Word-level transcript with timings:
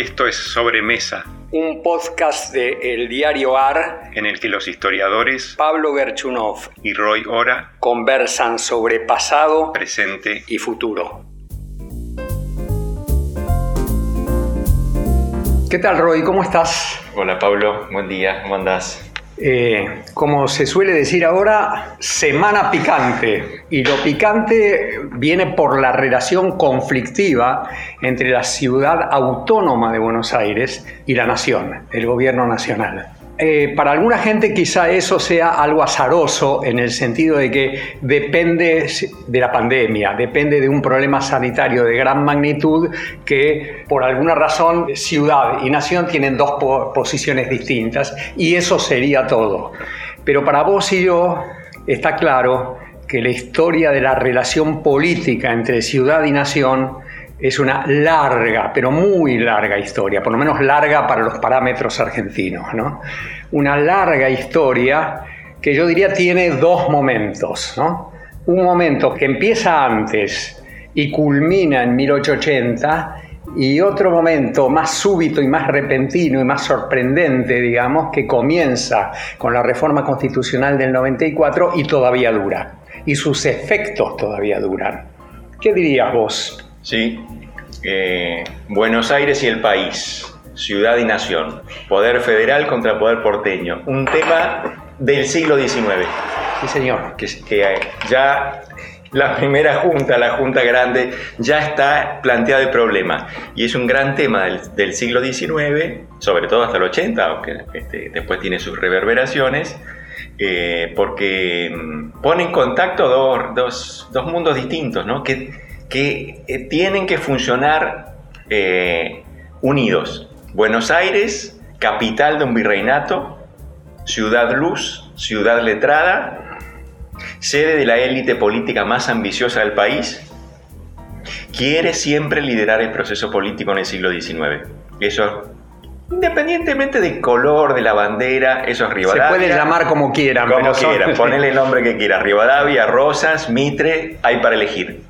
Esto 0.00 0.26
es 0.26 0.34
Sobremesa, 0.34 1.26
un 1.52 1.82
podcast 1.82 2.54
de 2.54 2.78
El 2.94 3.06
Diario 3.10 3.58
AR 3.58 4.12
en 4.14 4.24
el 4.24 4.40
que 4.40 4.48
los 4.48 4.66
historiadores 4.66 5.56
Pablo 5.58 5.94
Gerchunov 5.94 6.70
y 6.82 6.94
Roy 6.94 7.24
Ora 7.28 7.72
conversan 7.80 8.58
sobre 8.58 9.00
pasado, 9.00 9.74
presente 9.74 10.42
y 10.48 10.56
futuro. 10.56 11.26
¿Qué 15.70 15.78
tal 15.78 15.98
Roy? 15.98 16.22
¿Cómo 16.22 16.44
estás? 16.44 16.98
Hola 17.14 17.38
Pablo, 17.38 17.86
buen 17.92 18.08
día, 18.08 18.40
¿cómo 18.40 18.54
andás? 18.54 19.09
Eh, 19.42 20.02
como 20.12 20.46
se 20.48 20.66
suele 20.66 20.92
decir 20.92 21.24
ahora, 21.24 21.96
semana 21.98 22.70
picante. 22.70 23.64
Y 23.70 23.82
lo 23.82 23.96
picante 24.02 25.00
viene 25.12 25.46
por 25.46 25.80
la 25.80 25.92
relación 25.92 26.58
conflictiva 26.58 27.68
entre 28.02 28.30
la 28.30 28.44
ciudad 28.44 29.08
autónoma 29.10 29.92
de 29.92 29.98
Buenos 29.98 30.34
Aires 30.34 30.86
y 31.06 31.14
la 31.14 31.26
nación, 31.26 31.86
el 31.90 32.06
gobierno 32.06 32.46
nacional. 32.46 33.19
Eh, 33.42 33.72
para 33.74 33.92
alguna 33.92 34.18
gente 34.18 34.52
quizá 34.52 34.90
eso 34.90 35.18
sea 35.18 35.62
algo 35.62 35.82
azaroso 35.82 36.62
en 36.62 36.78
el 36.78 36.90
sentido 36.90 37.38
de 37.38 37.50
que 37.50 37.96
depende 38.02 38.86
de 39.26 39.40
la 39.40 39.50
pandemia, 39.50 40.12
depende 40.12 40.60
de 40.60 40.68
un 40.68 40.82
problema 40.82 41.22
sanitario 41.22 41.84
de 41.84 41.96
gran 41.96 42.22
magnitud 42.22 42.90
que 43.24 43.86
por 43.88 44.04
alguna 44.04 44.34
razón 44.34 44.94
ciudad 44.94 45.62
y 45.62 45.70
nación 45.70 46.06
tienen 46.06 46.36
dos 46.36 46.62
posiciones 46.94 47.48
distintas 47.48 48.14
y 48.36 48.56
eso 48.56 48.78
sería 48.78 49.26
todo. 49.26 49.72
Pero 50.22 50.44
para 50.44 50.62
vos 50.62 50.92
y 50.92 51.04
yo 51.04 51.42
está 51.86 52.16
claro 52.16 52.76
que 53.08 53.22
la 53.22 53.30
historia 53.30 53.90
de 53.90 54.02
la 54.02 54.16
relación 54.16 54.82
política 54.82 55.50
entre 55.50 55.80
ciudad 55.80 56.24
y 56.24 56.30
nación 56.30 56.98
es 57.40 57.58
una 57.58 57.84
larga, 57.86 58.70
pero 58.72 58.90
muy 58.90 59.38
larga 59.38 59.78
historia, 59.78 60.22
por 60.22 60.32
lo 60.32 60.38
menos 60.38 60.60
larga 60.60 61.06
para 61.06 61.22
los 61.22 61.38
parámetros 61.38 61.98
argentinos, 62.00 62.74
¿no? 62.74 63.00
Una 63.52 63.76
larga 63.76 64.28
historia 64.28 65.22
que 65.60 65.74
yo 65.74 65.86
diría 65.86 66.12
tiene 66.12 66.50
dos 66.50 66.88
momentos, 66.88 67.74
¿no? 67.76 68.12
Un 68.46 68.62
momento 68.64 69.14
que 69.14 69.24
empieza 69.24 69.84
antes 69.84 70.62
y 70.94 71.10
culmina 71.10 71.82
en 71.82 71.96
1880 71.96 73.16
y 73.56 73.80
otro 73.80 74.10
momento 74.10 74.68
más 74.68 74.94
súbito 74.94 75.40
y 75.40 75.48
más 75.48 75.66
repentino 75.66 76.40
y 76.40 76.44
más 76.44 76.62
sorprendente, 76.62 77.60
digamos, 77.60 78.10
que 78.12 78.26
comienza 78.26 79.10
con 79.38 79.52
la 79.52 79.62
reforma 79.62 80.04
constitucional 80.04 80.78
del 80.78 80.92
94 80.92 81.72
y 81.76 81.84
todavía 81.84 82.32
dura. 82.32 82.74
Y 83.06 83.14
sus 83.14 83.46
efectos 83.46 84.16
todavía 84.16 84.60
duran. 84.60 85.04
¿Qué 85.60 85.72
dirías 85.72 86.12
vos? 86.12 86.69
Sí, 86.82 87.20
eh, 87.82 88.44
Buenos 88.68 89.10
Aires 89.10 89.42
y 89.42 89.46
el 89.46 89.60
país, 89.60 90.26
ciudad 90.54 90.96
y 90.96 91.04
nación, 91.04 91.60
poder 91.88 92.20
federal 92.20 92.66
contra 92.66 92.98
poder 92.98 93.22
porteño, 93.22 93.82
un 93.86 94.06
tema 94.06 94.94
del 94.98 95.26
siglo 95.26 95.58
XIX. 95.58 96.06
Sí, 96.62 96.68
señor. 96.68 97.16
Que, 97.16 97.80
ya 98.08 98.62
la 99.12 99.36
primera 99.36 99.76
junta, 99.76 100.16
la 100.16 100.36
junta 100.36 100.62
grande, 100.62 101.12
ya 101.38 101.58
está 101.58 102.20
planteado 102.22 102.62
el 102.62 102.70
problema. 102.70 103.28
Y 103.54 103.64
es 103.64 103.74
un 103.74 103.86
gran 103.86 104.14
tema 104.14 104.44
del, 104.44 104.94
siglo 104.94 105.22
XIX, 105.22 106.06
sobre 106.18 106.48
todo 106.48 106.62
hasta 106.62 106.78
el 106.78 106.84
80, 106.84 107.24
aunque 107.24 107.58
este, 107.74 108.08
después 108.10 108.40
tiene 108.40 108.58
sus 108.58 108.78
reverberaciones, 108.78 109.78
eh, 110.38 110.92
porque 110.96 111.70
mm, 111.74 112.22
pone 112.22 112.44
en 112.44 112.52
contacto 112.52 113.06
dos, 113.06 114.08
dos 114.10 114.26
mundos 114.26 114.54
distintos, 114.54 115.04
¿no? 115.04 115.22
Que, 115.22 115.69
que 115.90 116.42
eh, 116.46 116.68
tienen 116.68 117.06
que 117.06 117.18
funcionar 117.18 118.14
eh, 118.48 119.24
unidos. 119.60 120.30
Buenos 120.54 120.90
Aires, 120.90 121.60
capital 121.78 122.38
de 122.38 122.44
un 122.44 122.54
virreinato, 122.54 123.38
ciudad 124.06 124.56
luz, 124.56 125.12
ciudad 125.16 125.62
letrada, 125.62 126.58
sede 127.40 127.76
de 127.76 127.84
la 127.84 127.98
élite 127.98 128.36
política 128.36 128.84
más 128.84 129.08
ambiciosa 129.08 129.60
del 129.60 129.72
país, 129.72 130.26
quiere 131.54 131.92
siempre 131.92 132.40
liderar 132.40 132.80
el 132.80 132.92
proceso 132.92 133.30
político 133.30 133.72
en 133.72 133.78
el 133.78 133.84
siglo 133.84 134.10
XIX. 134.10 134.68
Eso 135.00 135.50
Independientemente 136.10 137.00
del 137.00 137.20
color 137.20 137.74
de 137.74 137.82
la 137.82 137.92
bandera, 137.92 138.64
eso 138.64 138.86
es 138.86 138.92
Rivadavia. 138.92 139.28
Se 139.28 139.34
puede 139.38 139.48
llamar 139.48 139.86
como 139.86 140.12
quieran. 140.12 140.50
Como 140.50 140.72
quieran, 140.72 141.14
ponele 141.14 141.50
el 141.50 141.54
nombre 141.54 141.84
que 141.84 141.96
quiera. 141.96 142.20
Rivadavia, 142.20 142.86
Rosas, 142.86 143.48
Mitre, 143.48 144.16
hay 144.22 144.38
para 144.38 144.56
elegir. 144.56 145.04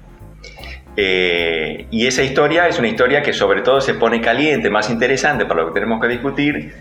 Eh, 1.03 1.87
y 1.91 2.06
esa 2.06 2.22
historia 2.22 2.69
es 2.69 2.78
una 2.78 2.88
historia 2.88 3.22
que 3.22 3.33
sobre 3.33 3.62
todo 3.62 3.81
se 3.81 3.94
pone 3.94 4.21
caliente, 4.21 4.69
más 4.69 4.91
interesante 4.91 5.47
para 5.47 5.62
lo 5.62 5.69
que 5.69 5.72
tenemos 5.72 5.99
que 5.99 6.09
discutir, 6.09 6.75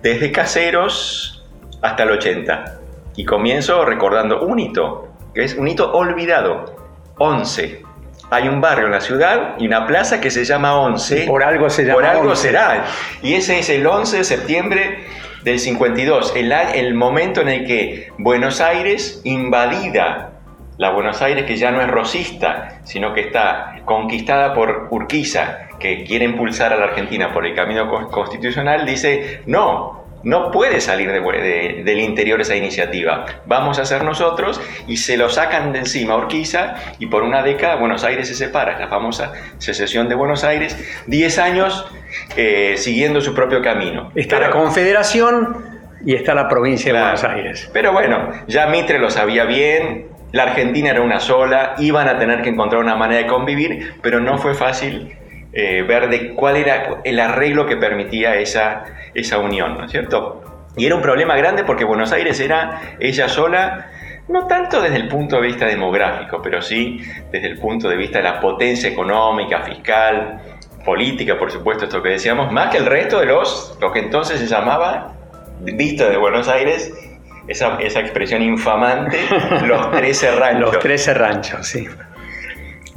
desde 0.00 0.30
Caseros 0.30 1.44
hasta 1.82 2.04
el 2.04 2.12
80. 2.12 2.78
Y 3.16 3.24
comienzo 3.24 3.84
recordando 3.84 4.42
un 4.42 4.60
hito, 4.60 5.08
que 5.34 5.42
es 5.42 5.54
un 5.56 5.66
hito 5.66 5.92
olvidado, 5.92 6.76
11. 7.18 7.82
Hay 8.30 8.46
un 8.46 8.60
barrio 8.60 8.86
en 8.86 8.92
la 8.92 9.00
ciudad 9.00 9.56
y 9.58 9.66
una 9.66 9.88
plaza 9.88 10.20
que 10.20 10.30
se 10.30 10.44
llama 10.44 10.78
11. 10.78 11.24
Por 11.26 11.42
algo 11.42 11.68
se 11.68 11.82
llama 11.82 11.94
Por 11.94 12.04
algo 12.04 12.36
será. 12.36 12.84
Y 13.24 13.34
ese 13.34 13.58
es 13.58 13.68
el 13.70 13.84
11 13.84 14.18
de 14.18 14.24
septiembre 14.24 14.98
del 15.42 15.58
52, 15.58 16.34
el, 16.36 16.52
el 16.52 16.94
momento 16.94 17.40
en 17.40 17.48
el 17.48 17.66
que 17.66 18.12
Buenos 18.18 18.60
Aires 18.60 19.20
invadida 19.24 20.33
la 20.78 20.90
Buenos 20.90 21.22
Aires 21.22 21.44
que 21.44 21.56
ya 21.56 21.70
no 21.70 21.80
es 21.80 21.88
rosista, 21.88 22.80
sino 22.84 23.14
que 23.14 23.20
está 23.20 23.80
conquistada 23.84 24.54
por 24.54 24.88
Urquiza, 24.90 25.68
que 25.78 26.04
quiere 26.04 26.24
impulsar 26.24 26.72
a 26.72 26.76
la 26.76 26.84
Argentina 26.84 27.32
por 27.32 27.46
el 27.46 27.54
camino 27.54 27.88
constitucional, 28.10 28.86
dice, 28.86 29.42
no, 29.46 30.04
no 30.24 30.50
puede 30.50 30.80
salir 30.80 31.10
del 31.12 32.00
interior 32.00 32.40
esa 32.40 32.56
iniciativa. 32.56 33.26
Vamos 33.46 33.78
a 33.78 33.82
hacer 33.82 34.04
nosotros 34.04 34.60
y 34.88 34.96
se 34.96 35.16
lo 35.16 35.28
sacan 35.28 35.72
de 35.72 35.80
encima 35.80 36.16
Urquiza 36.16 36.74
y 36.98 37.06
por 37.06 37.22
una 37.22 37.42
década 37.42 37.76
Buenos 37.76 38.04
Aires 38.04 38.28
se 38.28 38.34
separa, 38.34 38.78
la 38.78 38.88
famosa 38.88 39.32
secesión 39.58 40.08
de 40.08 40.14
Buenos 40.14 40.42
Aires, 40.42 40.76
10 41.06 41.38
años 41.38 41.86
eh, 42.36 42.74
siguiendo 42.78 43.20
su 43.20 43.34
propio 43.34 43.62
camino. 43.62 44.10
Está 44.14 44.40
la 44.40 44.50
Confederación 44.50 45.74
y 46.04 46.14
está 46.14 46.34
la 46.34 46.48
provincia 46.48 46.92
de 46.92 46.98
Buenos 46.98 47.24
Aires. 47.24 47.70
Pero 47.72 47.92
bueno, 47.92 48.30
ya 48.46 48.66
Mitre 48.66 48.98
lo 48.98 49.10
sabía 49.10 49.44
bien, 49.44 50.13
la 50.34 50.42
Argentina 50.42 50.90
era 50.90 51.00
una 51.00 51.20
sola, 51.20 51.76
iban 51.78 52.08
a 52.08 52.18
tener 52.18 52.42
que 52.42 52.48
encontrar 52.48 52.82
una 52.82 52.96
manera 52.96 53.22
de 53.22 53.28
convivir, 53.28 53.94
pero 54.02 54.18
no 54.18 54.36
fue 54.36 54.54
fácil 54.54 55.16
eh, 55.52 55.82
ver 55.82 56.08
de 56.08 56.34
cuál 56.34 56.56
era 56.56 57.02
el 57.04 57.20
arreglo 57.20 57.66
que 57.66 57.76
permitía 57.76 58.34
esa, 58.34 58.82
esa 59.14 59.38
unión, 59.38 59.78
¿no 59.78 59.84
es 59.84 59.92
cierto? 59.92 60.42
Y 60.76 60.86
era 60.86 60.96
un 60.96 61.02
problema 61.02 61.36
grande 61.36 61.62
porque 61.62 61.84
Buenos 61.84 62.10
Aires 62.10 62.40
era 62.40 62.96
ella 62.98 63.28
sola, 63.28 63.92
no 64.26 64.48
tanto 64.48 64.82
desde 64.82 64.96
el 64.96 65.06
punto 65.06 65.36
de 65.36 65.42
vista 65.46 65.66
demográfico, 65.66 66.42
pero 66.42 66.60
sí 66.60 67.00
desde 67.30 67.46
el 67.46 67.58
punto 67.60 67.88
de 67.88 67.96
vista 67.96 68.18
de 68.18 68.24
la 68.24 68.40
potencia 68.40 68.90
económica, 68.90 69.62
fiscal, 69.62 70.40
política, 70.84 71.38
por 71.38 71.52
supuesto, 71.52 71.84
esto 71.84 72.02
que 72.02 72.08
decíamos, 72.08 72.50
más 72.50 72.72
que 72.72 72.78
el 72.78 72.86
resto 72.86 73.20
de 73.20 73.26
los, 73.26 73.78
lo 73.80 73.92
que 73.92 74.00
entonces 74.00 74.40
se 74.40 74.48
llamaba, 74.48 75.14
visto 75.60 76.10
de 76.10 76.16
Buenos 76.16 76.48
Aires, 76.48 76.92
esa, 77.48 77.78
esa 77.80 78.00
expresión 78.00 78.42
infamante, 78.42 79.18
los 79.66 79.90
13 79.90 80.30
ranchos. 80.32 80.72
Los 80.74 80.78
13 80.78 81.14
ranchos, 81.14 81.66
sí. 81.66 81.88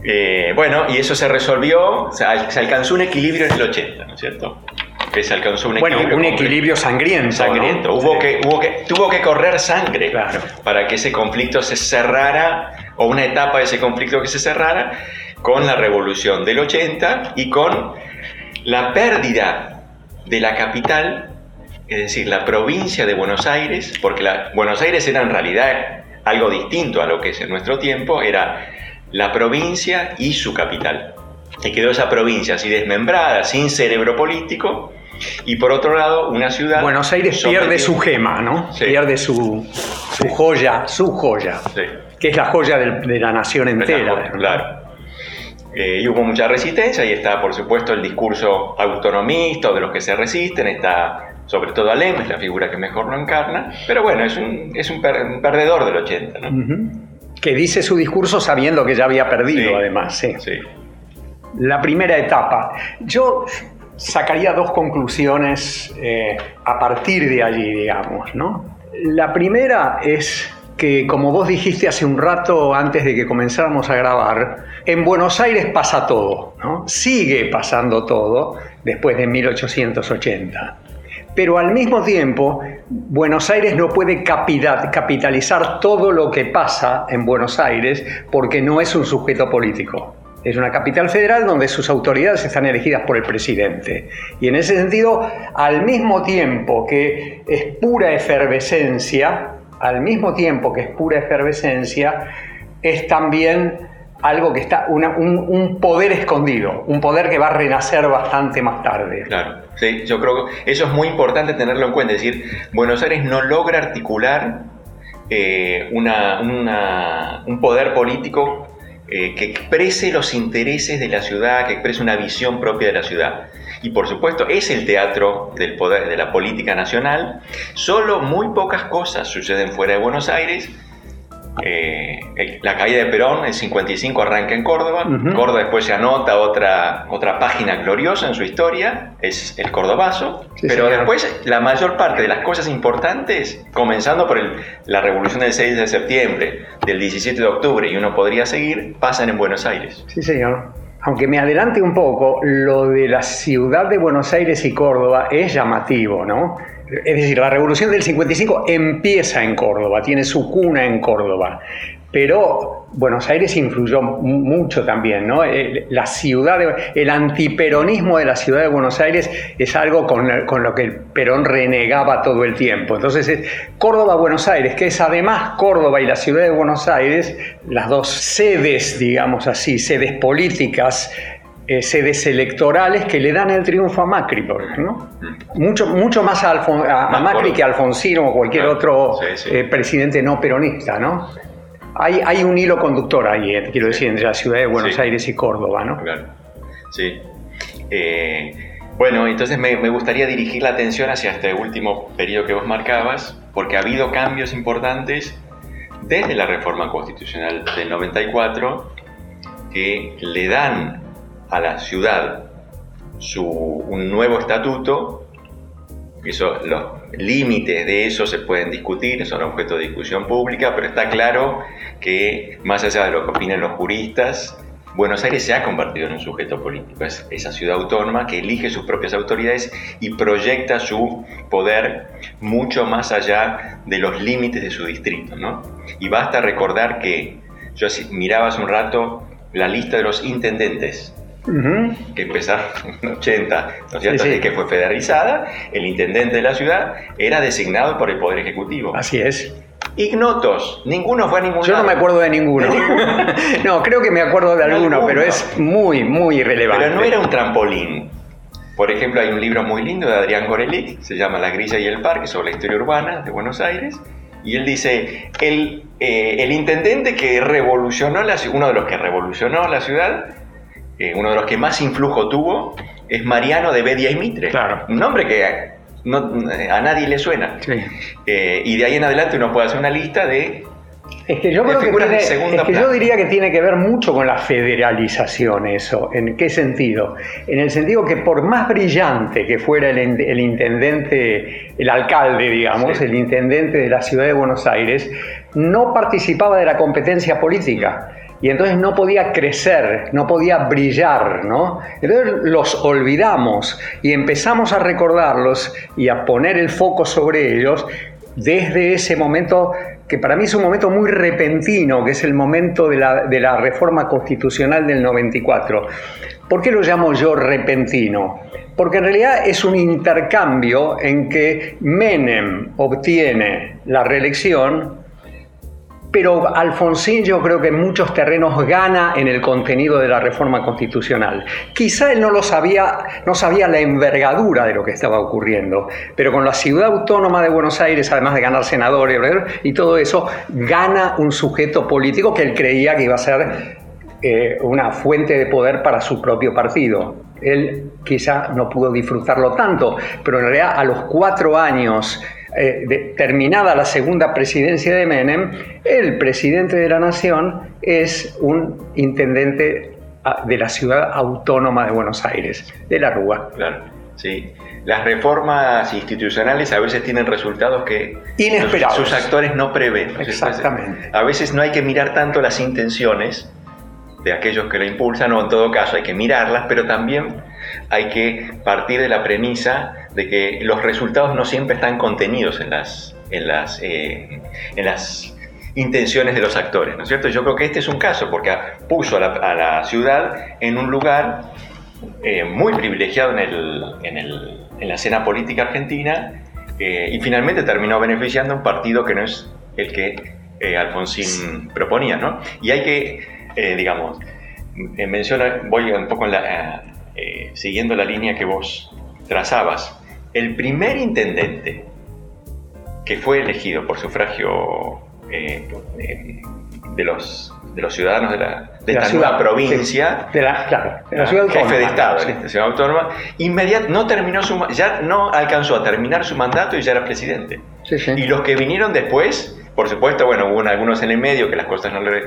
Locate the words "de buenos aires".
23.05-23.93, 129.93-130.69, 153.88-154.66, 168.61-169.29, 176.43-177.37, 194.59-195.28, 263.22-264.00, 294.25-295.10, 337.43-338.12, 361.85-362.73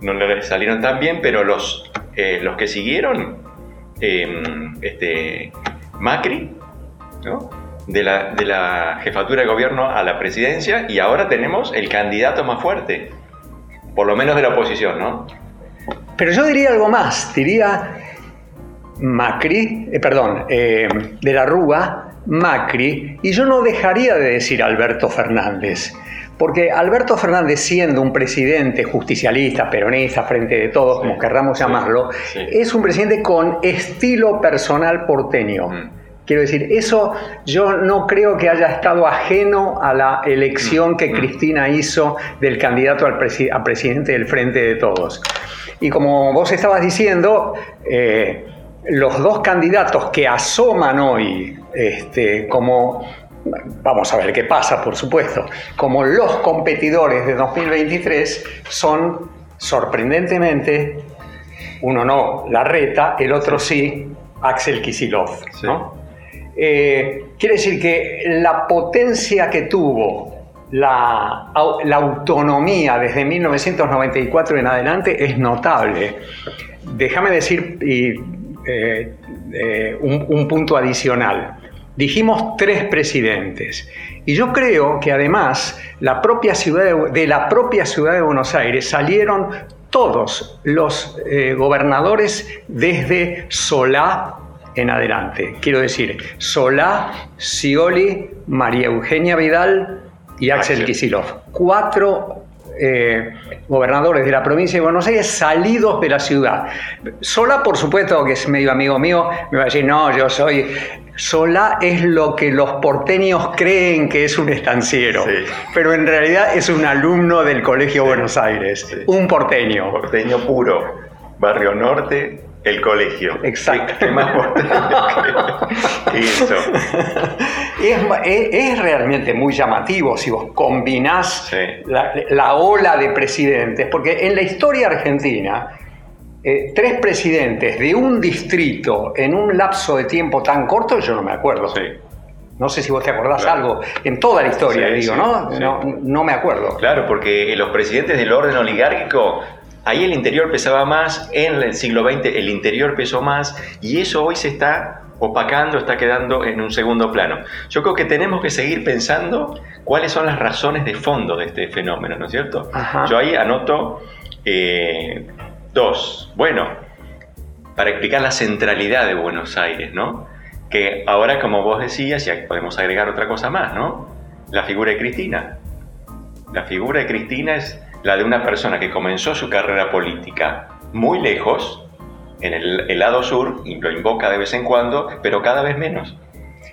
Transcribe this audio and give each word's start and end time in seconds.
no 0.00 0.14
le 0.14 0.42
salieron 0.42 0.80
tan 0.80 0.98
bien, 1.00 1.18
pero 1.20 1.44
los, 1.44 1.90
eh, 2.16 2.38
los 2.42 2.56
que 2.56 2.66
siguieron, 2.66 3.38
eh, 4.00 4.42
este, 4.80 5.52
Macri, 5.98 6.52
¿no? 7.24 7.50
de, 7.88 8.02
la, 8.02 8.34
de 8.34 8.44
la 8.44 9.00
jefatura 9.02 9.42
de 9.42 9.48
gobierno 9.48 9.90
a 9.90 10.02
la 10.02 10.18
presidencia, 10.18 10.86
y 10.88 10.98
ahora 10.98 11.28
tenemos 11.28 11.72
el 11.74 11.88
candidato 11.88 12.44
más 12.44 12.62
fuerte, 12.62 13.10
por 13.94 14.06
lo 14.06 14.14
menos 14.14 14.36
de 14.36 14.42
la 14.42 14.50
oposición, 14.50 14.98
¿no? 14.98 15.26
Pero 16.16 16.32
yo 16.32 16.44
diría 16.44 16.70
algo 16.70 16.88
más, 16.88 17.34
diría 17.34 17.96
Macri, 19.00 19.88
eh, 19.90 20.00
perdón, 20.00 20.44
eh, 20.48 20.88
de 21.20 21.32
la 21.32 21.46
Rúa, 21.46 22.12
Macri, 22.26 23.18
y 23.22 23.32
yo 23.32 23.46
no 23.46 23.62
dejaría 23.62 24.14
de 24.16 24.32
decir 24.32 24.62
Alberto 24.62 25.08
Fernández, 25.08 25.94
porque 26.36 26.70
Alberto 26.70 27.16
Fernández, 27.16 27.60
siendo 27.60 28.02
un 28.02 28.12
presidente 28.12 28.84
justicialista, 28.84 29.70
peronista, 29.70 30.24
frente 30.24 30.56
de 30.56 30.68
todos, 30.68 30.98
como 30.98 31.18
querramos 31.18 31.56
sí, 31.56 31.64
llamarlo, 31.64 32.10
sí. 32.12 32.40
es 32.50 32.74
un 32.74 32.82
presidente 32.82 33.22
con 33.22 33.58
estilo 33.62 34.40
personal 34.40 35.06
porteño. 35.06 35.68
Mm. 35.68 35.97
Quiero 36.28 36.42
decir, 36.42 36.68
eso 36.70 37.14
yo 37.46 37.72
no 37.78 38.06
creo 38.06 38.36
que 38.36 38.48
haya 38.50 38.66
estado 38.66 39.06
ajeno 39.06 39.80
a 39.82 39.92
la 39.94 40.20
elección 40.26 40.96
que 40.96 41.08
Mm. 41.08 41.16
Cristina 41.16 41.68
hizo 41.70 42.16
del 42.40 42.58
candidato 42.58 43.06
al 43.06 43.18
presi- 43.18 43.48
a 43.52 43.64
presidente 43.64 44.12
del 44.12 44.26
Frente 44.26 44.60
de 44.62 44.74
Todos. 44.76 45.20
Y 45.80 45.88
como 45.90 46.32
vos 46.34 46.52
estabas 46.52 46.82
diciendo, 46.82 47.54
eh, 47.90 48.44
los 48.90 49.18
dos 49.22 49.40
candidatos 49.40 50.10
que 50.10 50.28
asoman 50.28 51.00
hoy 51.00 51.58
este, 51.74 52.46
como, 52.48 53.04
vamos 53.82 54.12
a 54.12 54.16
ver 54.18 54.32
qué 54.32 54.44
pasa, 54.44 54.82
por 54.84 54.96
supuesto, 54.96 55.46
como 55.76 56.04
los 56.04 56.36
competidores 56.38 57.24
de 57.26 57.34
2023 57.36 58.44
son, 58.68 59.30
sorprendentemente, 59.56 60.98
uno 61.82 62.04
no, 62.04 62.44
Larreta, 62.50 63.16
el 63.18 63.32
otro 63.32 63.58
sí, 63.58 64.08
Axel 64.42 64.82
Kisilov. 64.82 65.30
Sí. 65.58 65.66
¿no? 65.66 65.97
Eh, 66.60 67.24
quiere 67.38 67.54
decir 67.54 67.80
que 67.80 68.22
la 68.26 68.66
potencia 68.66 69.48
que 69.48 69.62
tuvo 69.62 70.36
la, 70.72 71.52
au- 71.54 71.84
la 71.84 71.96
autonomía 71.96 72.98
desde 72.98 73.24
1994 73.24 74.58
en 74.58 74.66
adelante 74.66 75.24
es 75.24 75.38
notable. 75.38 76.16
Déjame 76.96 77.30
decir 77.30 77.78
eh, 77.80 78.20
eh, 78.66 79.96
un, 80.00 80.26
un 80.28 80.48
punto 80.48 80.76
adicional. 80.76 81.56
Dijimos 81.94 82.56
tres 82.56 82.84
presidentes. 82.86 83.88
Y 84.26 84.34
yo 84.34 84.52
creo 84.52 84.98
que 84.98 85.12
además 85.12 85.80
la 86.00 86.20
propia 86.20 86.56
ciudad 86.56 87.10
de, 87.12 87.26
la 87.28 87.48
propia 87.48 87.86
ciudad 87.86 88.14
de 88.14 88.20
Buenos 88.22 88.54
Aires 88.56 88.88
salieron 88.88 89.48
todos 89.90 90.60
los 90.64 91.16
gobernadores 91.56 92.60
desde 92.68 93.46
Solá 93.48 94.34
en 94.74 94.90
adelante. 94.90 95.56
Quiero 95.60 95.80
decir, 95.80 96.16
Solá, 96.38 97.12
Scioli, 97.38 98.30
María 98.46 98.86
Eugenia 98.86 99.36
Vidal 99.36 100.00
y 100.38 100.50
Axel. 100.50 100.84
Kicillof. 100.84 101.32
Cuatro 101.52 102.44
eh, 102.80 103.32
gobernadores 103.68 104.24
de 104.24 104.30
la 104.30 104.42
provincia 104.42 104.76
de 104.78 104.82
Buenos 104.84 105.06
Aires 105.08 105.26
salidos 105.26 106.00
de 106.00 106.08
la 106.08 106.20
ciudad. 106.20 106.66
Solá, 107.20 107.62
por 107.62 107.76
supuesto, 107.76 108.24
que 108.24 108.32
es 108.34 108.48
medio 108.48 108.70
amigo 108.70 108.98
mío, 108.98 109.28
me 109.50 109.58
va 109.58 109.64
a 109.64 109.66
decir, 109.66 109.84
no, 109.84 110.16
yo 110.16 110.28
soy... 110.30 110.66
Solá 111.16 111.78
es 111.80 112.04
lo 112.04 112.36
que 112.36 112.52
los 112.52 112.74
porteños 112.74 113.50
creen 113.56 114.08
que 114.08 114.24
es 114.24 114.38
un 114.38 114.50
estanciero, 114.50 115.24
Sí. 115.24 115.50
pero 115.74 115.92
en 115.92 116.06
realidad 116.06 116.54
es 116.56 116.68
un 116.68 116.84
alumno 116.84 117.42
del 117.42 117.60
Colegio 117.60 118.04
Buenos 118.04 118.36
Aires, 118.36 118.86
Sí. 118.88 118.98
un 119.08 119.26
porteño. 119.26 119.90
Porteño 119.90 120.38
puro, 120.46 120.94
Barrio 121.40 121.74
Norte, 121.74 122.44
el 122.68 122.80
colegio. 122.80 123.38
Exacto. 123.42 123.94
¿Qué, 123.98 124.06
qué 124.06 124.12
más 124.12 124.30
porteño 124.36 125.68
que, 126.06 126.12
que 126.12 126.18
eso? 126.18 126.54
Es, 127.80 127.96
es- 128.24 128.48
es 128.52 128.78
realmente 128.82 129.32
muy 129.34 129.52
llamativo 129.52 130.16
si 130.16 130.30
vos 130.30 130.46
combinás 130.54 131.46
Sí. 131.48 131.56
la, 131.86 132.12
la 132.30 132.54
ola 132.54 132.96
de 132.96 133.10
presidentes, 133.10 133.86
porque 133.90 134.26
en 134.26 134.34
la 134.34 134.42
historia 134.42 134.88
argentina, 134.88 135.68
eh, 136.42 136.72
tres 136.74 136.94
presidentes 137.00 137.78
de 137.78 137.94
un 137.94 138.20
distrito 138.20 139.12
en 139.16 139.34
un 139.34 139.56
lapso 139.56 139.96
de 139.96 140.04
tiempo 140.04 140.42
tan 140.42 140.66
corto, 140.66 140.98
yo 140.98 141.14
no 141.14 141.22
me 141.22 141.32
acuerdo. 141.32 141.68
Sí. 141.68 141.82
No 142.58 142.68
sé 142.68 142.82
si 142.82 142.90
vos 142.90 143.04
te 143.04 143.10
acordás 143.10 143.42
Claro. 143.44 143.60
algo, 143.60 143.80
en 144.02 144.18
toda 144.18 144.42
la 144.42 144.48
historia, 144.48 144.88
Sí, 144.88 144.94
digo, 144.94 145.14
sí, 145.14 145.20
¿no? 145.20 145.52
sí. 145.52 145.60
¿no? 145.60 145.80
No 146.02 146.24
me 146.24 146.32
acuerdo. 146.32 146.76
Claro, 146.78 147.06
porque 147.06 147.54
los 147.56 147.70
presidentes 147.70 148.18
del 148.18 148.32
orden 148.32 148.56
oligárquico, 148.56 149.40
ahí 149.88 150.04
el 150.04 150.12
interior 150.12 150.50
pesaba 150.50 150.84
más, 150.84 151.30
en 151.32 151.62
el 151.62 151.72
siglo 151.72 152.04
XX 152.04 152.26
el 152.26 152.50
interior 152.50 152.94
pesó 152.94 153.22
más, 153.22 153.56
y 153.80 154.00
eso 154.00 154.22
hoy 154.22 154.36
se 154.36 154.48
está 154.48 155.04
opacando, 155.18 155.78
está 155.78 155.96
quedando 155.96 156.44
en 156.44 156.60
un 156.60 156.70
segundo 156.70 157.10
plano. 157.10 157.38
Yo 157.70 157.82
creo 157.82 157.94
que 157.94 158.04
tenemos 158.04 158.42
que 158.42 158.50
seguir 158.50 158.84
pensando 158.84 159.58
cuáles 159.84 160.12
son 160.12 160.26
las 160.26 160.38
razones 160.38 160.84
de 160.84 160.94
fondo 160.94 161.36
de 161.36 161.46
este 161.46 161.68
fenómeno, 161.68 162.16
¿no 162.18 162.26
es 162.26 162.30
cierto? 162.30 162.70
Ajá. 162.72 163.06
Yo 163.06 163.16
ahí 163.16 163.34
anoto 163.34 164.02
eh, 164.44 165.26
dos. 165.72 166.32
Bueno, 166.36 166.68
para 167.74 167.88
explicar 167.90 168.20
la 168.20 168.30
centralidad 168.30 169.06
de 169.06 169.14
Buenos 169.14 169.56
Aires, 169.56 169.92
¿no? 169.94 170.28
Que 170.68 171.02
ahora, 171.06 171.40
como 171.40 171.62
vos 171.62 171.80
decías, 171.80 172.26
ya 172.26 172.46
podemos 172.46 172.78
agregar 172.78 173.08
otra 173.08 173.26
cosa 173.26 173.48
más, 173.48 173.74
¿no? 173.74 174.14
La 174.50 174.64
figura 174.64 174.92
de 174.92 174.98
Cristina. 174.98 175.56
La 176.52 176.64
figura 176.64 177.00
de 177.00 177.06
Cristina 177.06 177.56
es 177.56 177.80
la 178.02 178.16
de 178.16 178.24
una 178.24 178.42
persona 178.42 178.78
que 178.78 178.90
comenzó 178.90 179.34
su 179.34 179.48
carrera 179.48 179.90
política 179.90 180.68
muy 180.92 181.20
lejos, 181.20 181.84
en 182.40 182.54
el, 182.54 182.98
lado 182.98 183.22
sur, 183.22 183.62
y 183.64 183.80
lo 183.80 183.90
invoca 183.90 184.30
de 184.30 184.38
vez 184.38 184.54
en 184.54 184.64
cuando, 184.64 185.08
pero 185.22 185.42
cada 185.42 185.62
vez 185.62 185.76
menos. 185.76 186.16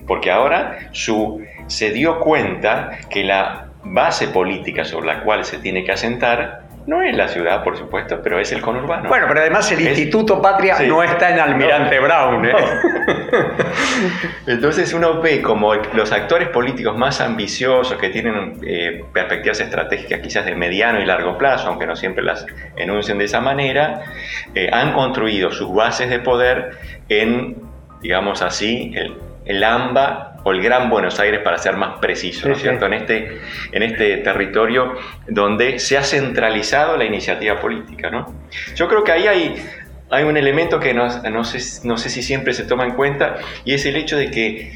Porque 0.07 0.31
ahora 0.31 0.77
su, 0.91 1.43
se 1.67 1.91
dio 1.91 2.19
cuenta 2.19 2.99
que 3.09 3.23
la 3.23 3.69
base 3.83 4.27
política 4.27 4.85
sobre 4.85 5.07
la 5.07 5.23
cual 5.23 5.45
se 5.45 5.57
tiene 5.57 5.83
que 5.83 5.91
asentar 5.91 6.64
no 6.87 7.01
es 7.01 7.15
la 7.15 7.27
ciudad, 7.27 7.63
por 7.63 7.77
supuesto, 7.77 8.19
pero 8.23 8.39
es 8.39 8.51
el 8.51 8.61
conurbano. 8.61 9.09
Bueno, 9.09 9.25
pero 9.27 9.39
además 9.41 9.71
el 9.71 9.79
Es- 9.79 9.87
Instituto 9.97 10.41
Patria 10.41 10.75
Sí. 10.75 10.87
no 10.87 11.01
está 11.03 11.31
en 11.31 11.39
Almirante 11.39 11.95
No. 11.95 12.01
Brown, 12.03 12.45
¿eh? 12.45 12.53
Entonces 14.47 14.93
uno 14.93 15.21
ve 15.21 15.41
como 15.41 15.73
los 15.73 16.11
actores 16.11 16.49
políticos 16.49 16.97
más 16.97 17.21
ambiciosos 17.21 17.97
que 17.97 18.09
tienen 18.09 18.59
eh, 18.65 19.03
perspectivas 19.13 19.59
estratégicas 19.59 20.19
quizás 20.19 20.45
de 20.45 20.55
mediano 20.55 20.99
y 21.01 21.05
largo 21.05 21.37
plazo, 21.37 21.69
aunque 21.69 21.87
no 21.87 21.95
siempre 21.95 22.23
las 22.23 22.45
enuncian 22.75 23.17
de 23.17 23.25
esa 23.25 23.41
manera, 23.41 24.01
eh, 24.53 24.69
han 24.71 24.93
construido 24.93 25.51
sus 25.51 25.73
bases 25.73 26.09
de 26.09 26.19
poder 26.19 26.77
en, 27.09 27.57
digamos 28.01 28.41
así, 28.41 28.91
el, 28.95 29.15
el 29.45 29.63
AMBA 29.63 30.34
o 30.45 30.51
el 30.51 30.61
Gran 30.61 30.89
Buenos 30.89 31.19
Aires 31.19 31.41
para 31.43 31.57
ser 31.57 31.75
más 31.75 31.99
preciso, 31.99 32.47
¿no 32.47 32.53
es 32.53 32.59
Sí, 32.59 32.63
sí. 32.63 32.69
cierto? 32.69 32.85
En 32.85 32.93
este, 32.93 33.39
en 33.71 33.83
este 33.83 34.17
territorio 34.17 34.93
donde 35.27 35.79
se 35.79 35.97
ha 35.97 36.03
centralizado 36.03 36.95
la 36.95 37.03
iniciativa 37.03 37.59
política, 37.59 38.09
¿no? 38.09 38.33
Yo 38.75 38.87
creo 38.87 39.03
que 39.03 39.11
ahí 39.11 39.27
hay 39.27 39.55
hay 40.11 40.23
un 40.23 40.37
elemento 40.37 40.79
que 40.79 40.93
no, 40.93 41.07
no, 41.31 41.43
sé, 41.43 41.85
no 41.87 41.97
sé 41.97 42.09
si 42.09 42.21
siempre 42.21 42.53
se 42.53 42.63
toma 42.65 42.85
en 42.85 42.93
cuenta 42.93 43.37
y 43.65 43.73
es 43.73 43.85
el 43.87 43.95
hecho 43.95 44.17
de 44.17 44.29
que 44.29 44.71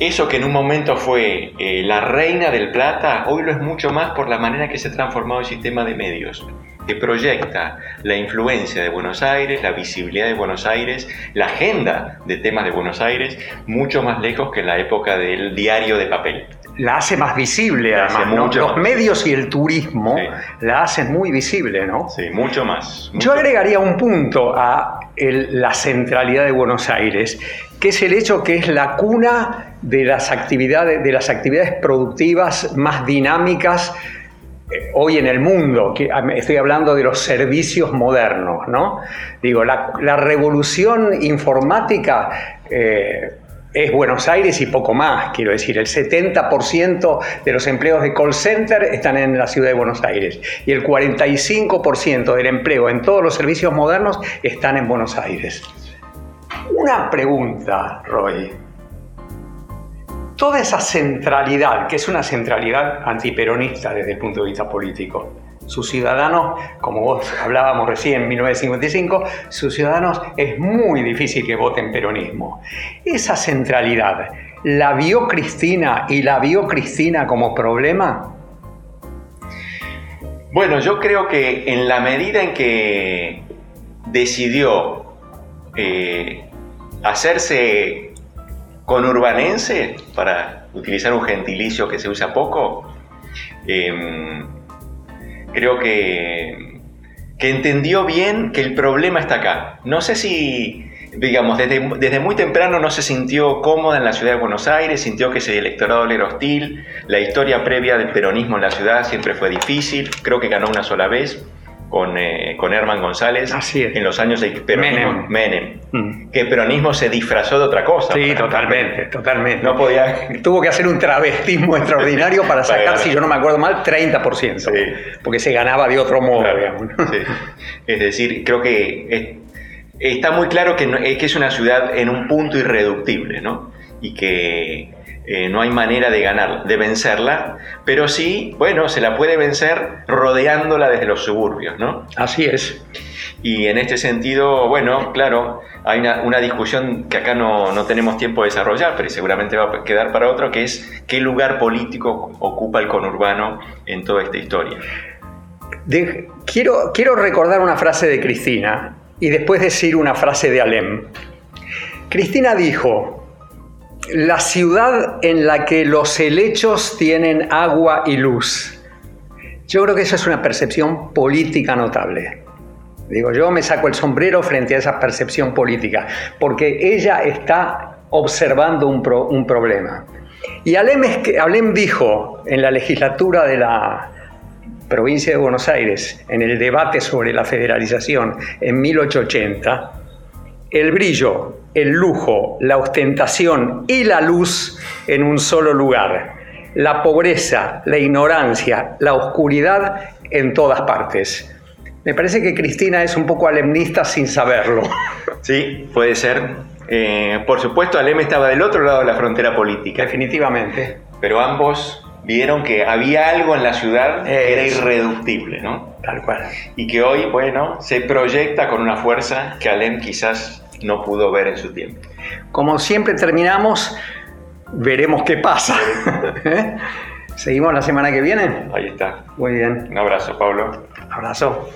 eso 0.00 0.26
que 0.26 0.36
en 0.38 0.44
un 0.44 0.52
momento 0.52 0.96
fue 0.96 1.52
eh, 1.60 1.82
la 1.84 2.00
reina 2.00 2.50
del 2.50 2.72
plata, 2.72 3.26
hoy 3.28 3.44
lo 3.44 3.52
es 3.52 3.58
mucho 3.60 3.90
más 3.90 4.10
por 4.10 4.28
la 4.28 4.38
manera 4.38 4.68
que 4.68 4.76
se 4.76 4.88
ha 4.88 4.92
transformado 4.92 5.40
el 5.40 5.46
sistema 5.46 5.84
de 5.84 5.94
medios, 5.94 6.44
que 6.86 6.96
proyecta 6.96 7.78
la 8.02 8.16
influencia 8.16 8.82
de 8.82 8.88
Buenos 8.88 9.22
Aires, 9.22 9.62
la 9.62 9.72
visibilidad 9.72 10.26
de 10.26 10.34
Buenos 10.34 10.66
Aires, 10.66 11.08
la 11.34 11.46
agenda 11.46 12.18
de 12.26 12.36
temas 12.38 12.64
de 12.64 12.70
Buenos 12.70 13.00
Aires, 13.00 13.38
mucho 13.66 14.02
más 14.02 14.20
lejos 14.20 14.50
que 14.52 14.60
en 14.60 14.66
la 14.66 14.78
época 14.78 15.16
del 15.16 15.54
diario 15.54 15.96
de 15.96 16.06
papel 16.06 16.46
la 16.78 16.96
hace 16.96 17.16
más 17.16 17.36
visible, 17.36 17.94
además. 17.94 18.54
Los 18.54 18.76
medios 18.76 19.26
y 19.26 19.32
el 19.32 19.48
turismo 19.48 20.16
la 20.60 20.82
hacen 20.82 21.12
muy 21.12 21.30
visible, 21.30 21.86
¿no? 21.86 22.08
Sí, 22.08 22.30
mucho 22.32 22.64
más. 22.64 23.10
Yo 23.14 23.32
agregaría 23.32 23.78
un 23.78 23.96
punto 23.96 24.54
a 24.56 25.00
la 25.16 25.72
centralidad 25.72 26.44
de 26.44 26.50
Buenos 26.50 26.90
Aires, 26.90 27.38
que 27.78 27.90
es 27.90 28.02
el 28.02 28.12
hecho 28.12 28.42
que 28.42 28.56
es 28.56 28.68
la 28.68 28.96
cuna 28.96 29.76
de 29.82 30.04
las 30.04 30.32
actividades, 30.32 31.02
de 31.04 31.12
las 31.12 31.30
actividades 31.30 31.74
productivas 31.80 32.76
más 32.76 33.06
dinámicas 33.06 33.94
eh, 34.70 34.90
hoy 34.94 35.18
en 35.18 35.26
el 35.26 35.40
mundo, 35.40 35.94
estoy 36.34 36.56
hablando 36.56 36.94
de 36.94 37.02
los 37.02 37.18
servicios 37.18 37.92
modernos, 37.92 38.66
¿no? 38.66 39.00
Digo, 39.42 39.62
la, 39.64 40.16
revolución 40.16 41.22
informática 41.22 42.60
eh, 42.70 43.32
es 43.74 43.92
Buenos 43.92 44.26
Aires 44.28 44.60
y 44.60 44.66
poco 44.66 44.94
más, 44.94 45.34
quiero 45.34 45.50
decir, 45.50 45.76
el 45.76 45.86
70% 45.86 47.18
de 47.44 47.52
los 47.52 47.66
empleos 47.66 48.02
de 48.02 48.14
call 48.14 48.32
center 48.32 48.84
están 48.84 49.18
en 49.18 49.36
la 49.36 49.46
ciudad 49.46 49.68
de 49.68 49.74
Buenos 49.74 50.02
Aires 50.02 50.40
y 50.64 50.72
el 50.72 50.82
45% 50.82 52.34
del 52.34 52.46
empleo 52.46 52.88
en 52.88 53.02
todos 53.02 53.22
los 53.22 53.34
servicios 53.34 53.72
modernos 53.74 54.18
están 54.42 54.76
en 54.78 54.88
Buenos 54.88 55.18
Aires. 55.18 55.62
Una 56.70 57.10
pregunta, 57.10 58.02
Roy. 58.06 58.63
Toda 60.36 60.58
esa 60.58 60.80
centralidad, 60.80 61.86
que 61.86 61.96
es 61.96 62.08
una 62.08 62.22
centralidad 62.22 63.08
antiperonista 63.08 63.94
desde 63.94 64.12
el 64.12 64.18
punto 64.18 64.42
de 64.42 64.50
vista 64.50 64.68
político, 64.68 65.32
sus 65.66 65.88
ciudadanos, 65.88 66.60
como 66.80 67.00
vos 67.00 67.32
hablábamos 67.42 67.88
recién 67.88 68.22
en 68.22 68.28
1955, 68.28 69.24
sus 69.48 69.74
ciudadanos 69.74 70.20
es 70.36 70.58
muy 70.58 71.02
difícil 71.02 71.46
que 71.46 71.54
voten 71.56 71.92
peronismo. 71.92 72.60
Esa 73.04 73.36
centralidad, 73.36 74.28
¿la 74.64 74.94
vio 74.94 75.28
Cristina 75.28 76.06
y 76.08 76.22
la 76.22 76.40
vio 76.40 76.66
Cristina 76.66 77.26
como 77.26 77.54
problema? 77.54 78.34
Bueno, 80.52 80.78
yo 80.80 81.00
creo 81.00 81.28
que 81.28 81.72
en 81.72 81.88
la 81.88 82.00
medida 82.00 82.42
en 82.42 82.54
que 82.54 83.42
decidió 84.06 85.04
eh, 85.76 86.44
hacerse 87.02 88.13
conurbanense, 88.84 89.96
para 90.14 90.66
utilizar 90.74 91.12
un 91.12 91.22
gentilicio 91.22 91.88
que 91.88 91.98
se 91.98 92.08
usa 92.08 92.32
poco, 92.32 92.94
em, 93.66 94.46
creo 95.52 95.78
que, 95.78 96.80
que 97.38 97.50
entendió 97.50 98.04
bien 98.04 98.52
que 98.52 98.60
el 98.60 98.74
problema 98.74 99.20
está 99.20 99.36
acá. 99.36 99.80
No 99.84 100.00
sé 100.00 100.14
si, 100.14 100.90
digamos, 101.16 101.56
desde, 101.58 101.80
desde, 101.98 102.20
muy 102.20 102.34
temprano 102.36 102.78
no 102.78 102.90
se 102.90 103.02
sintió 103.02 103.62
cómoda 103.62 103.96
en 103.96 104.04
la 104.04 104.12
ciudad 104.12 104.34
de 104.34 104.40
Buenos 104.40 104.68
Aires, 104.68 105.00
sintió 105.00 105.30
que 105.30 105.38
ese 105.38 105.56
electorado 105.58 106.06
le 106.06 106.16
era 106.16 106.26
hostil, 106.26 106.84
la 107.06 107.20
historia 107.20 107.64
previa 107.64 107.96
del 107.96 108.10
peronismo 108.10 108.56
en 108.56 108.62
la 108.62 108.70
ciudad 108.70 109.04
siempre 109.04 109.34
fue 109.34 109.48
difícil, 109.50 110.10
creo 110.22 110.40
que 110.40 110.48
ganó 110.48 110.68
una 110.68 110.82
sola 110.82 111.08
vez, 111.08 111.44
con, 111.94 112.18
eh, 112.18 112.56
con 112.56 112.74
Herman 112.74 113.00
González 113.00 113.54
en 113.72 114.02
los 114.02 114.18
años 114.18 114.40
de 114.40 114.50
peronismo, 114.50 115.26
Menem, 115.28 115.78
mm. 115.92 116.30
que 116.32 116.40
el 116.40 116.48
peronismo 116.48 116.92
se 116.92 117.08
disfrazó 117.08 117.56
de 117.56 117.66
otra 117.66 117.84
cosa. 117.84 118.14
Sí, 118.14 118.34
totalmente, 118.34 119.04
totalmente. 119.04 119.62
No 119.62 119.76
podía... 119.76 120.26
Tuvo 120.42 120.60
que 120.60 120.70
hacer 120.70 120.88
un 120.88 120.98
travestismo 120.98 121.76
extraordinario 121.76 122.42
para 122.48 122.64
sacar, 122.64 122.98
si 122.98 123.12
yo 123.12 123.20
no 123.20 123.28
me 123.28 123.36
acuerdo 123.36 123.58
mal, 123.58 123.84
30%, 123.84 125.20
porque 125.22 125.38
se 125.38 125.52
ganaba 125.52 125.86
de 125.86 126.00
otro 126.00 126.20
modo, 126.20 126.44
Es 127.86 128.00
decir, 128.00 128.42
creo 128.44 128.60
que 128.60 129.38
está 130.00 130.32
muy 130.32 130.48
claro 130.48 130.74
que, 130.74 131.16
que 131.16 131.26
es 131.26 131.36
una 131.36 131.52
ciudad 131.52 131.96
en 131.96 132.08
un 132.08 132.26
punto 132.26 132.58
irreductible, 132.58 133.40
¿no? 133.40 133.70
Y 134.00 134.14
que 134.14 134.90
eh, 135.26 135.48
no 135.48 135.62
hay 135.62 135.70
manera 135.70 136.10
de 136.10 136.20
ganar, 136.20 136.64
de 136.64 136.76
vencerla, 136.76 137.56
pero 137.84 138.08
sí, 138.08 138.54
bueno, 138.58 138.88
se 138.88 139.00
la 139.00 139.16
puede 139.16 139.38
vencer 139.38 140.04
rodeándola 140.06 140.90
desde 140.90 141.06
los 141.06 141.24
suburbios, 141.24 141.78
¿no? 141.78 142.06
Así 142.16 142.44
es. 142.44 142.84
Y 143.42 143.66
en 143.66 143.78
este 143.78 143.96
sentido, 143.96 144.68
bueno, 144.68 145.12
claro, 145.12 145.62
hay 145.84 146.00
una, 146.00 146.40
discusión 146.40 147.04
que 147.10 147.18
acá 147.18 147.34
no, 147.34 147.84
tenemos 147.86 148.18
tiempo 148.18 148.42
de 148.42 148.48
desarrollar, 148.48 148.94
pero 148.96 149.08
seguramente 149.08 149.56
va 149.56 149.64
a 149.64 149.84
quedar 149.84 150.12
para 150.12 150.30
otro, 150.30 150.50
que 150.50 150.64
es 150.64 151.02
qué 151.06 151.20
lugar 151.20 151.58
político 151.58 152.32
ocupa 152.40 152.80
el 152.80 152.88
conurbano 152.88 153.60
en 153.86 154.04
toda 154.04 154.22
esta 154.22 154.36
historia. 154.36 154.78
quiero, 156.46 156.92
quiero 156.92 157.16
recordar 157.16 157.60
una 157.60 157.76
frase 157.76 158.08
de 158.08 158.20
Cristina 158.20 158.96
y 159.20 159.28
después 159.30 159.60
decir 159.60 159.96
una 159.96 160.14
frase 160.14 160.50
de 160.50 160.60
Alem. 160.60 161.04
Cristina 162.10 162.54
dijo, 162.54 163.23
la 164.12 164.38
ciudad 164.38 165.18
en 165.22 165.46
la 165.46 165.64
que 165.64 165.84
los 165.84 166.18
helechos 166.20 166.96
tienen 166.98 167.52
agua 167.52 168.02
y 168.06 168.16
luz. 168.16 168.78
Yo 169.66 169.82
creo 169.82 169.94
que 169.94 170.02
esa 170.02 170.16
es 170.16 170.26
una 170.26 170.42
percepción 170.42 171.14
política 171.14 171.74
notable. 171.74 172.42
Digo, 173.08 173.32
yo 173.32 173.50
me 173.50 173.62
saco 173.62 173.88
el 173.88 173.94
sombrero 173.94 174.42
frente 174.42 174.74
a 174.74 174.78
esa 174.78 174.98
percepción 174.98 175.54
política, 175.54 176.06
porque 176.38 176.94
ella 176.94 177.22
está 177.22 177.98
observando 178.10 178.88
un, 178.88 179.46
problema. 179.46 180.06
Y 180.64 180.76
Alem, 180.76 181.02
Alem 181.40 181.74
dijo 181.74 182.42
en 182.46 182.62
la 182.62 182.70
legislatura 182.70 183.46
de 183.46 183.58
la 183.58 184.10
provincia 184.88 185.32
de 185.32 185.38
Buenos 185.38 185.68
Aires, 185.68 186.24
en 186.28 186.42
el 186.42 186.58
debate 186.58 187.00
sobre 187.00 187.32
la 187.32 187.44
federalización 187.44 188.36
en 188.60 188.80
1880, 188.80 189.92
el 190.70 190.92
brillo, 190.92 191.63
el 191.74 191.90
lujo, 191.90 192.56
la 192.60 192.78
ostentación 192.78 193.84
y 193.88 194.04
la 194.04 194.20
luz 194.20 194.78
en 195.06 195.22
un 195.22 195.38
solo 195.38 195.72
lugar. 195.72 196.34
La 196.74 197.02
pobreza, 197.02 197.82
la 197.84 197.98
ignorancia, 197.98 198.96
la 199.00 199.14
oscuridad 199.14 200.10
en 200.30 200.54
todas 200.54 200.80
partes. 200.82 201.50
Me 202.04 202.14
parece 202.14 202.42
que 202.42 202.54
Cristina 202.54 203.02
es 203.02 203.16
un 203.16 203.26
poco 203.26 203.48
alemnista 203.48 204.04
sin 204.04 204.28
saberlo. 204.28 204.82
Sí, 205.42 205.90
puede 205.92 206.14
ser. 206.14 206.40
Eh, 206.88 207.44
por 207.46 207.60
supuesto, 207.60 207.98
Alem 207.98 208.20
estaba 208.20 208.48
del 208.48 208.62
otro 208.62 208.82
lado 208.82 209.00
de 209.00 209.04
la 209.04 209.14
frontera 209.14 209.54
política. 209.54 210.04
Definitivamente. 210.04 211.00
Pero 211.20 211.38
ambos 211.38 212.02
vieron 212.24 212.62
que 212.62 212.86
había 212.86 213.28
algo 213.28 213.54
en 213.54 213.62
la 213.62 213.74
ciudad 213.74 214.24
que 214.24 214.54
era 214.54 214.66
irreductible, 214.66 215.60
¿no? 215.60 215.96
Tal 216.02 216.22
cual. 216.22 216.44
Y 216.76 216.86
que 216.86 217.02
hoy, 217.02 217.26
bueno, 217.26 217.78
se 217.82 218.00
proyecta 218.00 218.68
con 218.68 218.80
una 218.80 218.96
fuerza 218.96 219.56
que 219.60 219.68
Alem 219.68 220.00
quizás 220.00 220.63
no 220.84 221.02
pudo 221.02 221.32
ver 221.32 221.48
en 221.48 221.56
su 221.56 221.72
tiempo. 221.72 222.00
Como 222.52 222.78
siempre 222.78 223.14
terminamos, 223.14 223.96
veremos 224.72 225.22
qué 225.24 225.38
pasa. 225.38 225.76
¿Eh? 226.44 226.76
¿Seguimos 227.36 227.72
la 227.72 227.82
semana 227.82 228.12
que 228.12 228.20
viene? 228.20 228.68
Ahí 228.72 228.86
está. 228.88 229.24
Muy 229.36 229.54
bien. 229.54 229.88
Un 229.90 229.98
abrazo, 229.98 230.38
Pablo. 230.38 230.86
Abrazo. 231.10 231.68